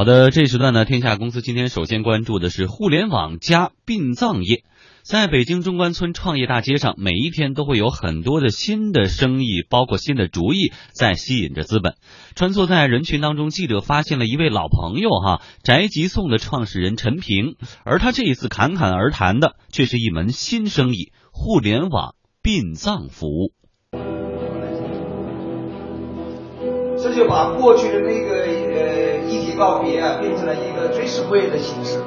[0.00, 4.64] 好的，这时段呢，天下公司今天首先关注的是互联网加殡葬业。
[5.02, 11.96] 在北京中关村创业大街上，每一天都会有很多的新的生意，包括新的主意在吸引着资本。
[12.34, 23.52] 穿梭在人群当中，记者发现了一位老朋友哈，宅急送的创始人陈平，而他这一次侃侃而谈的却是一门新生意——互联网殡葬服务。
[27.02, 28.66] 这就把过去的那个一体
[29.60, 31.98] 告别啊，变成了一个追思会的形式。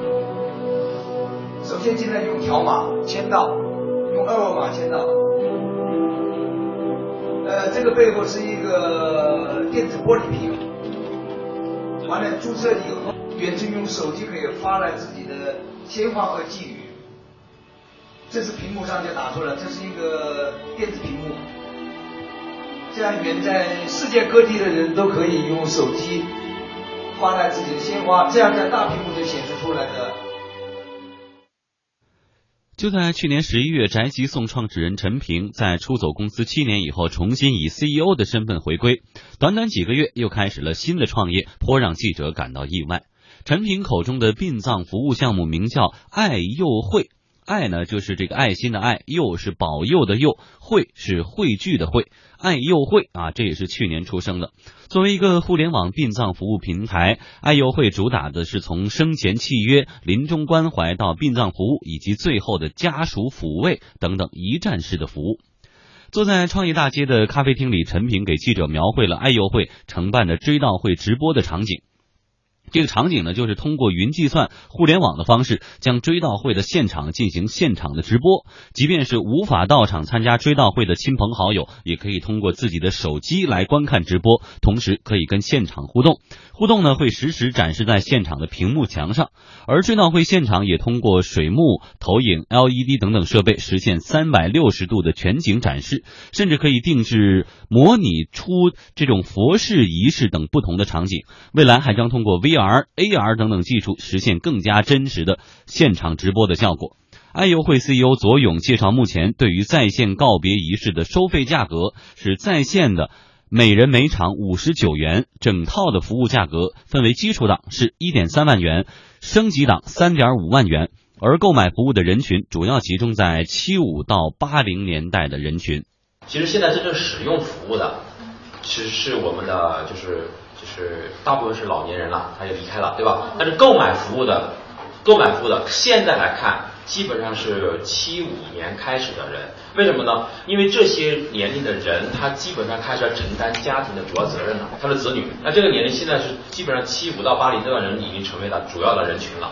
[1.63, 3.48] 首先进来用条码签到，
[4.16, 5.05] 用二维码签到。
[7.45, 10.58] 呃，这个背后是一个电子玻璃屏，
[12.09, 15.53] 完了注册以后，远程用手机可以发来自己的
[15.85, 16.77] 鲜花和寄语。
[18.31, 21.35] 这是屏幕上就打出来，这是一个电子屏幕，
[22.95, 26.25] 这样远在世界各地的人都可以用手机
[27.20, 30.13] 发来自己的鲜花，这样在大屏幕就显示出来的。
[32.75, 39.03] 就在去年十一月，宅急送创始人陈平在出走公司七年以后，重新以 CEO 的身份回归，
[39.39, 43.03] 短短几个月又开始了新的创业，颇让记者感到意外。
[43.45, 47.09] 陈平口中的殡葬服务项目名叫“爱幼会”。
[47.45, 52.11] 爱呢，就是这个爱心的爱；佑是保佑的佑；会是汇聚的汇。
[52.38, 54.52] 爱佑会啊，这也是去年出生的。
[54.89, 65.39] 作为一个互联网殡葬服务平台，爱佑会主打的是从生前契约、临终关怀到殡葬服务以及最后的家属抚慰等等一站式的服务。
[66.11, 71.81] 坐在创业大街的咖啡厅里，陈平给记者描绘了爱佑会承办的追悼会直播的场景。
[72.72, 78.45] 这个场景呢，就是通过云计算、互联网的方式，将追悼会的现场进行现场的直播。
[78.73, 86.20] 即便是无法到场参加追悼会的亲朋好友，也可以通过自己的手机来观看直播，同时可以跟现场互动。
[86.55, 89.31] 互动呢，会实时展示在现场的屏幕墙上。
[89.67, 98.53] 而追悼会现场也通过水幕、投影、LED 等等设备，实现三百六十度的全景展示，甚至可以定制模拟出
[98.93, 101.21] 这种佛事仪式等不同的场景。
[101.53, 106.97] 未来还将通过 VR、AR 等等技术实现更加真实的现场直播的效果。
[107.31, 113.09] 爱优会 CEO 左勇介绍，目前对于在线告别仪式的收费价格是在线的，
[113.55, 118.87] 每人每场五十九元，整套的服务价格分为基础档是一点三万元，
[119.21, 120.89] 升级档三点五万元。
[121.21, 125.86] 而购买服务的人群主要集中在七五到八零年代的人群。
[126.25, 127.99] 其实现在真正使用服务的，
[128.63, 130.30] 其实是我们的就是。
[130.59, 133.33] 就是大部分是老年人了，他就离开了，对吧？
[133.38, 134.53] 但是购买服务的，
[135.03, 139.50] 购买服务的，现在来看，基本上是七五年开始的人。
[139.75, 140.28] 为什么呢？
[140.45, 145.25] 因为这些年龄的人，他基本上开始要承担家庭的主要责任了，他的子女。
[145.44, 149.50] 那这个年龄现在是基本上七五到八零这段人已经成为了主要的人群了。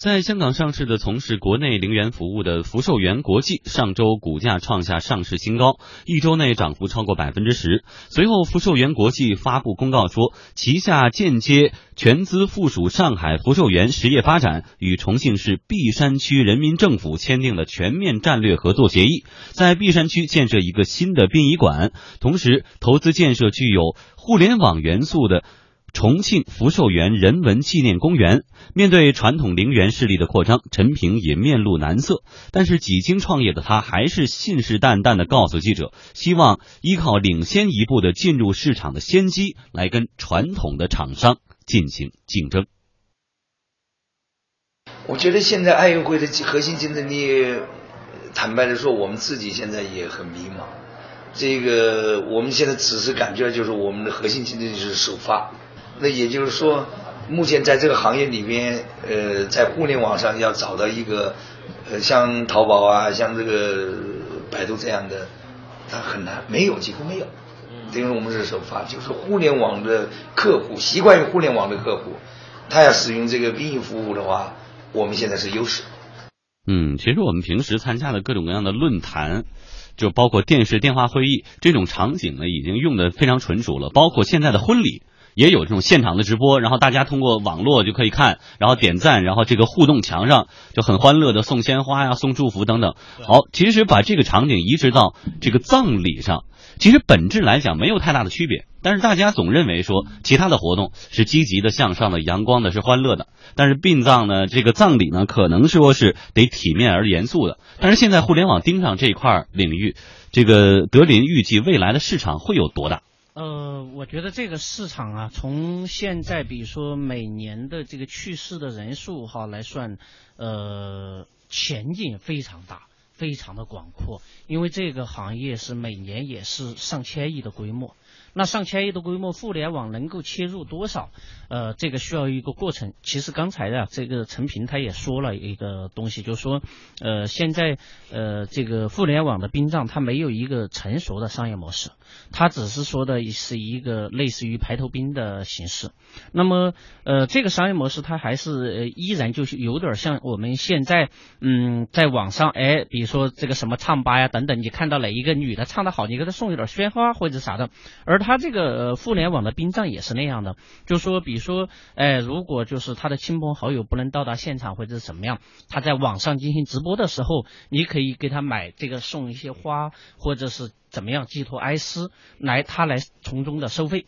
[0.00, 7.84] 在香港上市的从事国内陵园服务的福寿园国际，上周股价创下上市新高，一周内涨幅超过百分之十。
[8.08, 25.44] 随后，福寿园国际发布公告说，旗下间接全资附属上海福寿园实业发展与重庆市璧山区人民政府签订了全面战略合作协议，在璧山区建设一个新的殡仪馆，同时投资建设具有互联网元素的。
[25.92, 32.22] 重庆福寿园人文纪念公园面对传统陵园势力的扩张，陈平也面露难色。
[32.52, 42.66] 但是几经创业的他，还是信誓旦旦的告诉记者，希望依靠领先一步的进入市场的先机，来跟传统的厂商进行竞争。
[45.06, 47.60] 我觉得现在爱运会的核心竞争力，
[48.34, 50.64] 坦白的说，我们自己现在也很迷茫。
[51.32, 55.52] 这个我们现在只是感觉，就是我们的核心竞争力是首发。
[56.00, 56.86] 那也就是说，
[57.28, 61.34] 目前在这个行业里面，呃，在互联网上要找到一个，
[61.90, 63.92] 呃，像淘宝啊，像这个
[64.50, 65.28] 百度这样的，
[65.90, 67.26] 它很难，没有，几乎没有。
[67.92, 72.12] 因为我们是首发，就是互联网的客户习惯于互联网的客户，
[72.68, 74.54] 他要使用这个殡仪服务的话，
[74.92, 75.82] 我们现在是优势。
[76.66, 79.44] 嗯，其实我们平时参加的各种各样的论坛，
[79.96, 85.02] 就包括电视电话会议这种场景呢，已经用的非常纯熟了，包括现在的婚礼。
[85.34, 92.94] 也有这种现场的直播，然后大家通过网络就可以看，然后点赞，然后这个互动墙上就很欢乐的送鲜花呀、送祝福等等。
[93.26, 96.44] 好，其实把这个场景移植到这个葬礼上，
[96.78, 98.66] 其实本质来讲没有太大的区别。
[98.82, 107.58] 但是大家总认为说其他的活动是积极的、向上的、阳光的、是欢乐的，但是殡葬呢，这个葬礼呢，可能说是得体面而严肃的。
[107.78, 109.96] 但是现在互联网盯上这一块领域，
[110.32, 113.02] 这个德林预计未来的市场会有多大？
[113.32, 119.98] 呃，我觉得这个市场啊，从现在比如说每年的这个去世的人数哈来算，
[120.36, 127.94] 呃，前景非常大，非常的广阔，因为这个行业是每年也是上千亿的规模。
[128.34, 131.10] 那上千亿的规模，互联网能够切入多少？
[131.48, 132.92] 呃，这个需要一个过程。
[133.02, 136.62] 其实刚才呀，这个陈平他也说了一个东西，就是说，
[137.00, 137.76] 呃，现在
[138.12, 141.90] 呃，这个互联网的殡葬它没有一个成熟的商业模式，
[142.30, 145.90] 它只是说的是一个类似于排头兵的形式。
[146.32, 146.72] 那么，
[147.02, 151.08] 呃，这个商业模式它还是呃依然就是有点像我们现在，
[151.40, 157.70] 嗯，在网上，哎，比如说这个什么唱吧呀等等，你看到哪一个女的唱得好，你给她送一点鲜花或者啥的，
[158.04, 160.56] 而他这个呃互联网的殡葬也是那样的，
[160.86, 174.06] 就说，比如说，哎，如果就是他的亲朋好友不能到达现场或者是怎么样，他在网上进行直播的时候，你可以给他买这个送一些花，或者是怎么样寄托哀思，来他来从中的收费。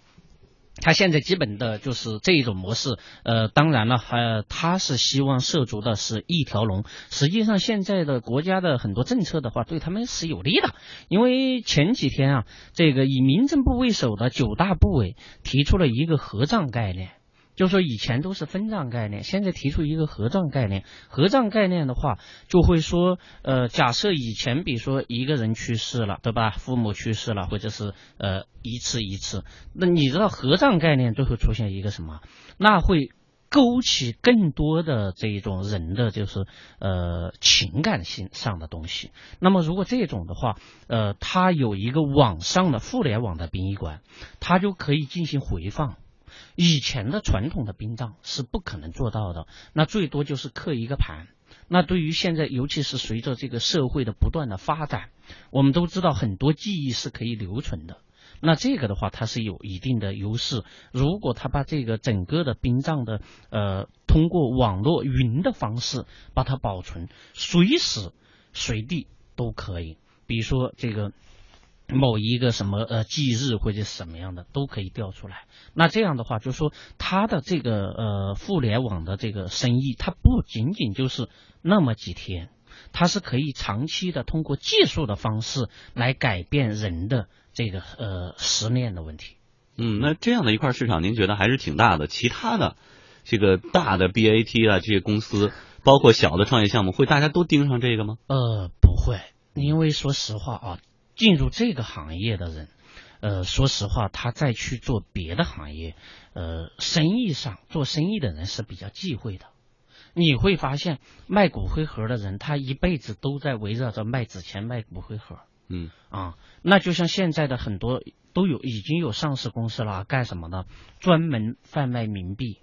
[0.81, 6.85] 他现在基本的就是这一种模式，呃，当然了，呃，他是希望涉足的是一条龙。
[7.11, 10.75] 实际上，现在的国家的很多政策的话，对他们是有利的。
[11.09, 15.15] 因为前几天啊，这个以民政部为首的九大部委
[15.45, 17.11] 提出了一个合账概念。
[17.63, 20.83] 就说以前都是分账概念，现在提出一个合账概念。
[21.07, 22.19] 合账概念的话，
[22.49, 26.51] 就会说，呃，假设以前比如说一个人去世了，对吧？
[26.51, 32.19] 父母去世了，或者是呃一次一次，那你知道合账概念就会出现一个什么？
[32.59, 33.11] 那会
[33.49, 36.45] 勾起更多的这一种人的就是
[36.81, 39.13] 呃情感性上的东西。
[39.39, 40.57] 那么如果这种的话，
[40.89, 44.01] 呃，它有一个网上的互联网的殡仪馆，
[44.41, 45.95] 它就可以进行回放。
[46.55, 51.29] 以前的传统的殡葬是不可能做到的，那最多就是刻一个盘。
[51.69, 55.11] 那对于现在，尤其是随着这个社会的不断的发展，
[55.51, 57.99] 我们都知道很多记忆是可以留存的。
[58.41, 60.63] 那这个的话，它是有一定的优势。
[60.93, 63.21] 如果他把这个整个的殡葬的
[63.51, 68.13] 呃，通过网络云的方式把它保存，随时
[68.53, 69.07] 随地
[69.37, 69.97] 都可以。
[70.27, 71.13] 比如说这个。
[71.93, 75.45] 某一个什么呃忌日或者什么样的都可以调出来，
[75.75, 81.29] 那这样的话，就是说它的这个呃互联网的这个生意，它不仅仅就是
[81.63, 82.51] 那么几天，
[82.93, 89.37] 它是可以长期的通过技术的方式来改变人的这个呃思念的问题。
[89.77, 92.07] 嗯，那这样的一块市场，您觉得还是挺大的。
[92.07, 92.77] 其他的
[93.25, 95.51] 这个大的 BAT 啊这些公司，
[95.83, 98.17] 包括小的创业项目，会大家都盯上这个吗？
[98.27, 99.21] 呃，不会，
[99.55, 100.79] 因为说实话啊。
[101.15, 102.69] 进入这个行业的人，
[103.21, 105.95] 呃，说实话，他再去做别的行业，
[106.33, 109.47] 呃，生意上做生意的人是比较忌讳的。
[110.15, 115.39] 你会发现，卖骨灰盒的人，他一辈子都在围绕着卖纸钱、卖骨灰盒。
[115.69, 118.03] 嗯啊，那就像现在的很多
[118.35, 120.65] 都有已经有上市公司了，干什么呢？
[121.01, 122.59] 专门贩卖冥币。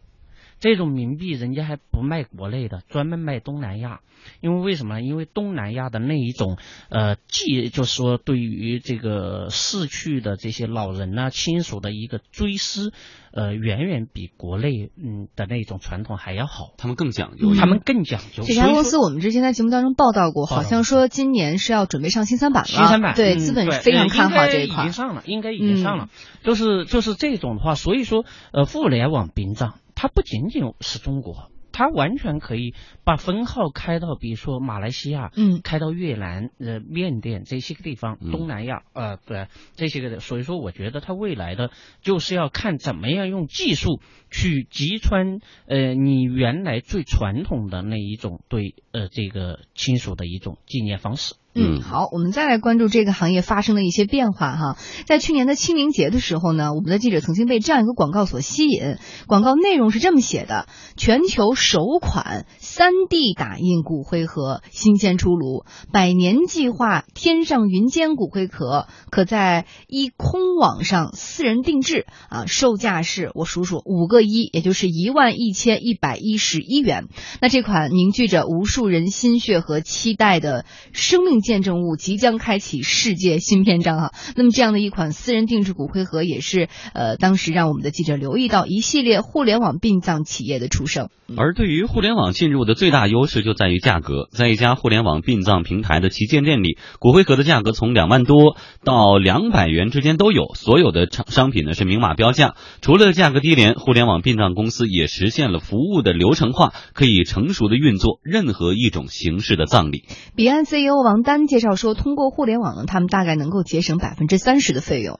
[0.59, 4.01] 这种冥币人家还不卖国内的，专门卖东南亚。
[4.41, 5.01] 因为为什么呢？
[5.01, 6.57] 因为东南亚的那一种
[6.89, 12.91] 呃，既就是说对于这个逝去的这些老人呐、亲属的一个追思，
[13.31, 16.73] 呃，远远比国内嗯的那种传统还要好。
[16.77, 18.43] 他们更讲究，他们更讲究。
[18.43, 22.67] 这家公司我们之前在节目当中报道过，好像说今年是要准备上新三板了。
[22.67, 24.83] 新三板对，资本非常看好这一块。
[24.83, 26.09] 已经上了，应该已经上了。
[26.43, 29.75] 就是就是这种的话，所以说呃，互联网殡葬。
[30.01, 32.73] 它不仅仅是中国，它完全可以
[33.03, 41.71] 把分号开到，比如说马来西亚，嗯，开到越南、呃缅甸这些个地方，东南亚，呃，对这些个，所以说我觉得它未来的
[42.01, 51.35] 就是要看怎么样用技术去击穿，呃，你原来最传统的那一种对呃这个亲属的一种纪念方式。
[51.55, 54.77] 嗯，好，我们再来关注这个行业发生的一些变化哈。
[55.07, 77.05] 在去年的清明节的时候呢，我们的记者曾经被这样一个广告所吸引，广告内容是这么写的：全球首款三 D 打印骨灰盒新鲜出炉，百年计划天上云间骨灰壳，可在一空网上私人定制啊，售价是我数数五个一，也就是一万一千一百一十一元。
[77.39, 81.39] 那这款凝聚着无数人心血和期待的生命。
[81.39, 91.09] 见证物即将开启世界新篇章哈，那么这样的一款私人定制骨灰盒也是呃，当时让我们的记者留意到一系列互联网殡葬企业的出生。
[91.37, 102.55] 而对于互联网进入的最大优势就在于价格，在一家互联网殡葬平台的旗舰店里，骨灰盒的价格从两万多到两百元之间都有，所有的商商品呢是明码标价。
[102.81, 110.05] 除了价格低廉，互联网殡葬公司也实现了服务的流程化，可以成熟的运作任何一种形式的葬礼。
[110.35, 115.19] 彼岸 CEO 王丹介绍说，通过互联网呢，他们大概能够节省百分之三十的费用。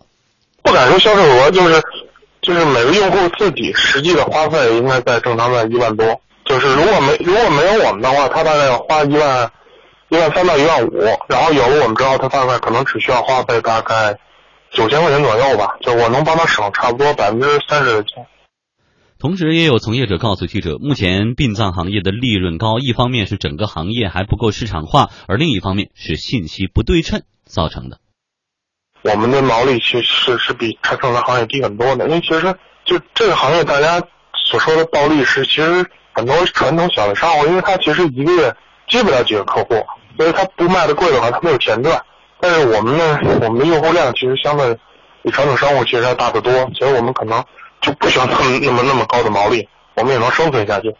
[0.61, 1.81] 不敢说销售额，就是
[2.49, 6.19] 就是每个用户自己实际的花费应该在正常在一万多。
[6.45, 9.51] 就是如果没如果没有我们的话，他大概要花一万
[10.09, 10.91] 一万三到一万五，
[11.27, 14.17] 然后有了我们之后，他大概可能只需要花费大概
[14.71, 15.77] 九千块钱左右吧。
[15.81, 18.25] 就我能帮他省差不多百分之三十的钱。
[19.19, 27.99] 同时，也有从业者告诉记者，目前殡葬行业的利润高，一方面是整个行业还不够市场化，而另一方面是信息不对称造成的。
[29.01, 34.01] 我们的毛利其实是比传统的行业低很多的，因为其实就这个行业，大家
[34.33, 35.85] 所说的暴利是其实。
[36.11, 38.53] 很多传统小的商户，因为他其实一个月
[38.89, 39.85] 接不了几个客户，
[40.17, 42.03] 所以他不卖的贵的话，他没有钱赚。
[42.41, 44.77] 但是我们呢，我们的用户量其实相对
[45.21, 47.41] 比传统商户其实要大得多，所以我们可能
[47.79, 50.93] 就不需要那么那么那么高的毛利，我们也能生存下去。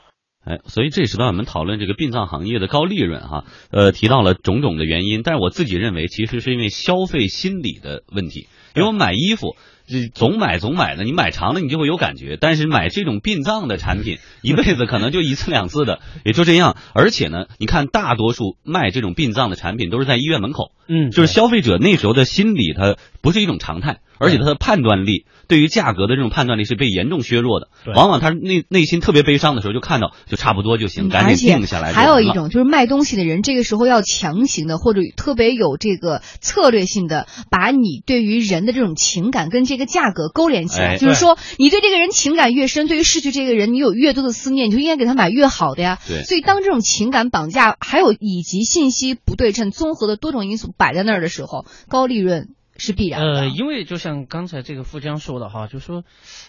[0.49, 9.55] 哎，所以这时段我们讨论这个殡葬行业的高利润哈，呃，提到了种种的原因，但是我自己认为其实是因为消费心理的问题，因为我买衣服。
[9.91, 16.77] 这总买总买的，你买长了你就会有感觉，但是买这种殡葬的产品，一辈子可能就一次两次的，也就这样。
[16.93, 23.97] 而且呢，你看大多数卖这种殡葬的产品都是在医院门口，嗯，就是消费者那时候的心理，它不是一种常态。
[24.19, 27.69] 而且他的判断力，对于价格的这种判断力是被严重削弱的。
[27.95, 31.93] 往往他内内心特别悲伤的时候，就看到就差不多就行，赶紧定下来。
[31.93, 40.97] 还有一种就是卖东西的人，这个时候要强行的或者特别有这个策略性的，把你对于人的这种情感跟这个价格勾连起来。
[40.97, 45.97] 就是说，你对这个人情感越深，对于逝去这个人你有越多的思念，你就应该给他买越好的呀。
[46.07, 46.23] 对。
[46.23, 52.49] 所以当这种情感绑架还有以及信息不对称综合的多种因素摆在那儿的时候，高利润。
[52.79, 53.39] 是必然的。
[53.41, 56.03] 呃，因为就像刚才这个富江说的哈，就说，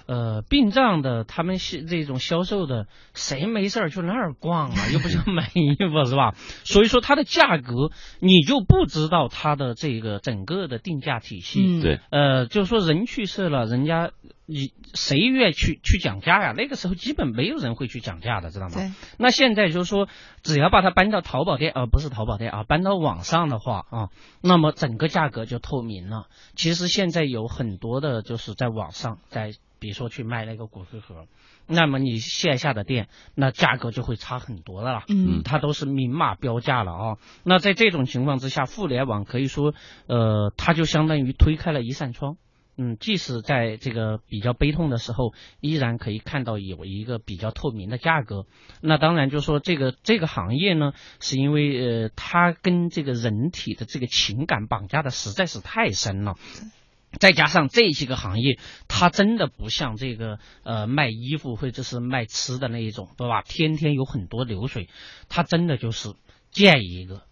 [0.06, 4.88] 呃，殡葬的他们是这种销售的，谁没事儿去那儿逛啊？
[4.92, 6.34] 又不想 买衣服是吧？
[6.64, 11.80] 所以说它的价格你就不知道它的这个整个的定价体系。
[11.80, 12.00] 嗯，对。
[12.10, 14.10] 呃，就是说人去世了，人家。
[14.50, 16.52] 你谁愿意去去讲价呀？
[16.57, 18.75] 那个时候基本没有人会去讲价的，知道吗？
[18.75, 18.90] 对。
[19.16, 20.09] 那现在就是说，
[20.42, 24.09] 只要把它搬到淘宝店，呃不是淘宝店啊，搬到网上的话啊，
[24.42, 26.26] 那么整个价格就透明了。
[26.57, 31.26] 其实现在有很多的，就是在网上，在比如说去卖那个骨灰盒，
[31.66, 35.04] 那么你线下的店，那价格就会差很多的了。
[35.09, 35.42] 嗯。
[35.45, 37.16] 它都是明码标价了啊。
[37.45, 39.75] 那在这种情况之下，互联网可以说，
[40.09, 42.37] 呃，它就相当于推开了一扇窗。
[42.76, 48.46] 嗯，即使在这个比较悲痛的时候，依然可以看到有一个比较透明的价格。
[48.80, 56.36] 那当然，就说这个这个行业呢，是因为呃，它跟这个人体的这个情感绑架的实在是太深了。
[57.18, 58.58] 再加上这些个行业，
[58.88, 63.42] 它真的不像这个呃卖衣服或者是卖吃的那一种，对吧？
[63.42, 64.88] 天天有很多流水，
[65.28, 66.14] 它真的就是
[66.50, 67.22] 见一个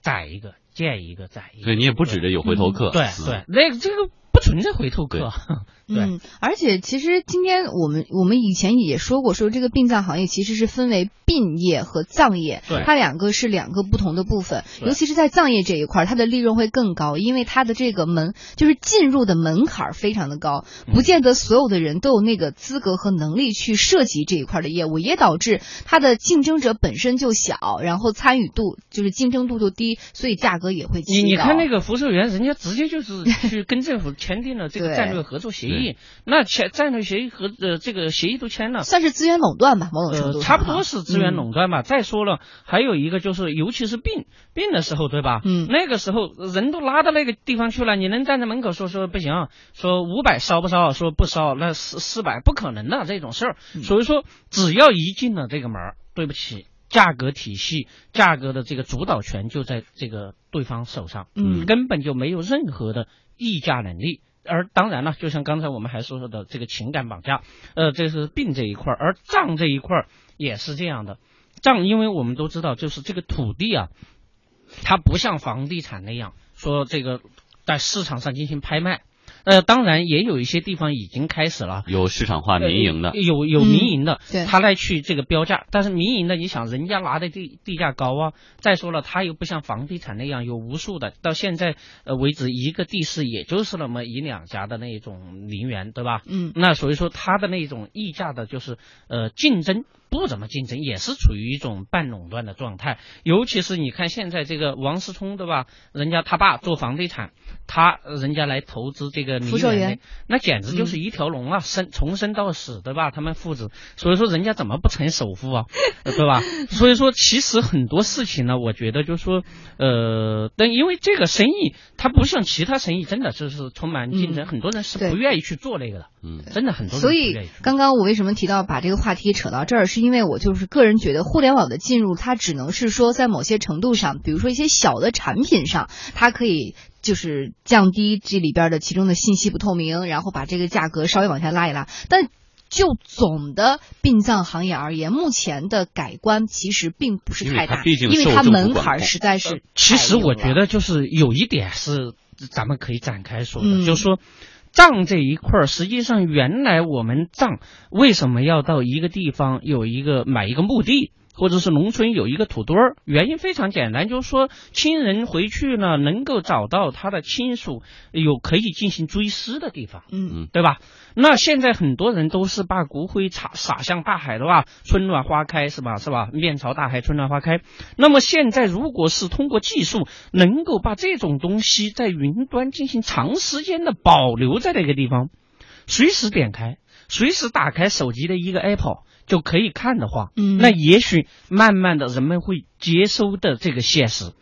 [0.00, 1.64] 宰一个，见一个宰一个。
[1.64, 2.90] 对你也不指着有回头客。
[2.90, 4.12] 对对，那个这个。
[4.34, 5.30] 不存在回头客，
[5.86, 34.12] 嗯，而且其实今天我们我们以前也说过，说这个殡葬行业其实是分为殡业和葬业，对，它两个是两个不同的部分，尤其是在葬业这一块，它的利润会更高，因为它的这个门就是进入的门槛非常的高，不见得所有的人都有那个资格和能力去涉及这一块的业务，也导致它的竞争者本身就小，然后参与度就是竞争度就低，所以价格也会你你看那个福寿园，人家直接就是去跟政府。
[34.24, 41.82] 签订了这个战略合作协议，那签战略协议和呃这个协议都签了，算是资源垄断吧，某种程度差不多是资源垄断吧。
[41.82, 45.42] 再说了，还有一个就是，尤其是病病的时候，对吧？
[45.44, 50.92] 嗯，那个时候人都拉到那个地方去了，你能站在门口说说不行，说五百烧不烧？
[50.92, 53.56] 说不烧，那四四百不可能的这种事儿。
[53.82, 63.08] 所以说，只要一进了这个门儿，对不起，价格体系、价格的这个主导权就在这个对方手上，嗯，根本就没有任何的。
[63.36, 67.42] 议价能力，而当然了，就像刚才我们还说说的这个情感绑架，
[67.74, 71.18] 呃，这是病这一块儿，而账这一块儿也是这样的。
[71.60, 73.88] 账，因为我们都知道，就是这个土地啊，
[74.82, 77.20] 它不像房地产那样说这个
[77.64, 79.02] 在市场上进行拍卖。
[79.44, 96.22] 呃，当然也有一些地方已经开始了，有市场化民营的，有有民营的，对，他来去这个标价，但是民营的，你想人家拿的地地价高啊，再说了，他又不像房地产那样有无数的，到现在呃为止，一个地市也就是那么一两家的那种陵园，对吧？
[96.26, 99.84] 嗯，那所以说他的那种溢价的，就是呃竞争。
[100.14, 102.98] 不怎么竞争，也是处于一种半垄断的状态。
[103.24, 105.66] 尤其是你看现在这个王思聪，对吧？
[105.92, 107.32] 人家他爸做房地产，
[107.66, 113.10] 他人家来投资这个个福寿园那，简直就是一条龙啊，生从生到死，对吧？
[113.10, 115.64] 他们父子，所以说人家怎么不成首富啊，
[116.04, 116.40] 呃 对吧？
[116.68, 119.42] 所以说其实很多事情呢，我觉得就是说，
[119.78, 127.62] 呃，但因为这个生意它不像其他生意，真的就是充满竞争，嗯很多人是不愿意去做那个的，嗯真的很多人所以不愿意去做。
[127.64, 142.28] 刚刚我为什么提到把这个话题扯到这儿，是因为我就是个人觉得互联网的进入，它只能是说在某些程度上，比如说一些小的产品上，它可以就是降低这里边的其中的信息不透明，然后把这个价格稍微往下拉一拉，但。
[142.70, 152.14] 就总的殡葬行业而言，目前的改观其实并不是太大，它毕竟因为它门槛实在是其实我觉得就是有一点是
[152.50, 154.18] 咱们可以展开说的，嗯就是说
[154.74, 161.12] 葬这一块儿，实际上原来我们葬为什么要到一个地方有一个买一个墓地？
[161.34, 170.02] 或者是农村有一个土堆儿，原因非常简单，就是说亲人回去呢，能够找到他的亲属，有可以进行追思的地方。
[170.12, 170.78] 嗯嗯对吧？
[171.14, 174.64] 那现在很多人都是把骨灰撒撒向大海的吧？
[174.84, 175.96] 春暖花开是吧？
[175.96, 176.28] 是吧？
[176.32, 177.60] 面朝大海，春暖花开。
[177.96, 185.30] 那么现在如果是通过技术能够把这种东西在云端进行长时间的保留在那个地方，
[185.86, 194.32] 随时点开，随时打开手机的一个 Apple 就可以看的话，嗯那也许慢慢的人们会接收的这个现实。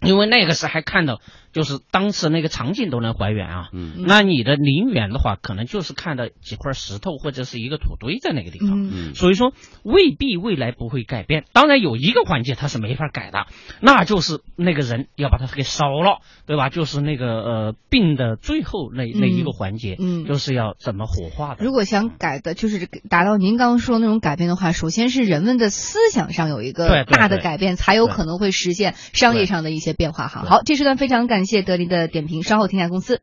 [0.00, 1.22] 因为那个时候还看到，
[1.54, 3.68] 就是当时那个场景都能还原啊。
[3.72, 8.88] 嗯那你的陵园的话，可能就是看到几块石头或者是一个土堆在那个地方。
[8.88, 11.44] 嗯嗯所以说未必未来不会改变。
[11.52, 13.46] 当然有一个环节它是没法改的，
[13.80, 16.68] 那就是那个人要把它给烧了，对吧？
[16.68, 21.64] 就是那个呃病的最后那那一个环节，嗯就是要怎么火化的。
[21.64, 30.44] 如果想改的，就是达到您刚刚说的那种改变的话，首先是人们的思想上有一个大的改变，才有可能会实现商业上的一些变化哈。
[30.48, 33.12] 好，这是段非常谢谢德林的点评，稍后听下公司。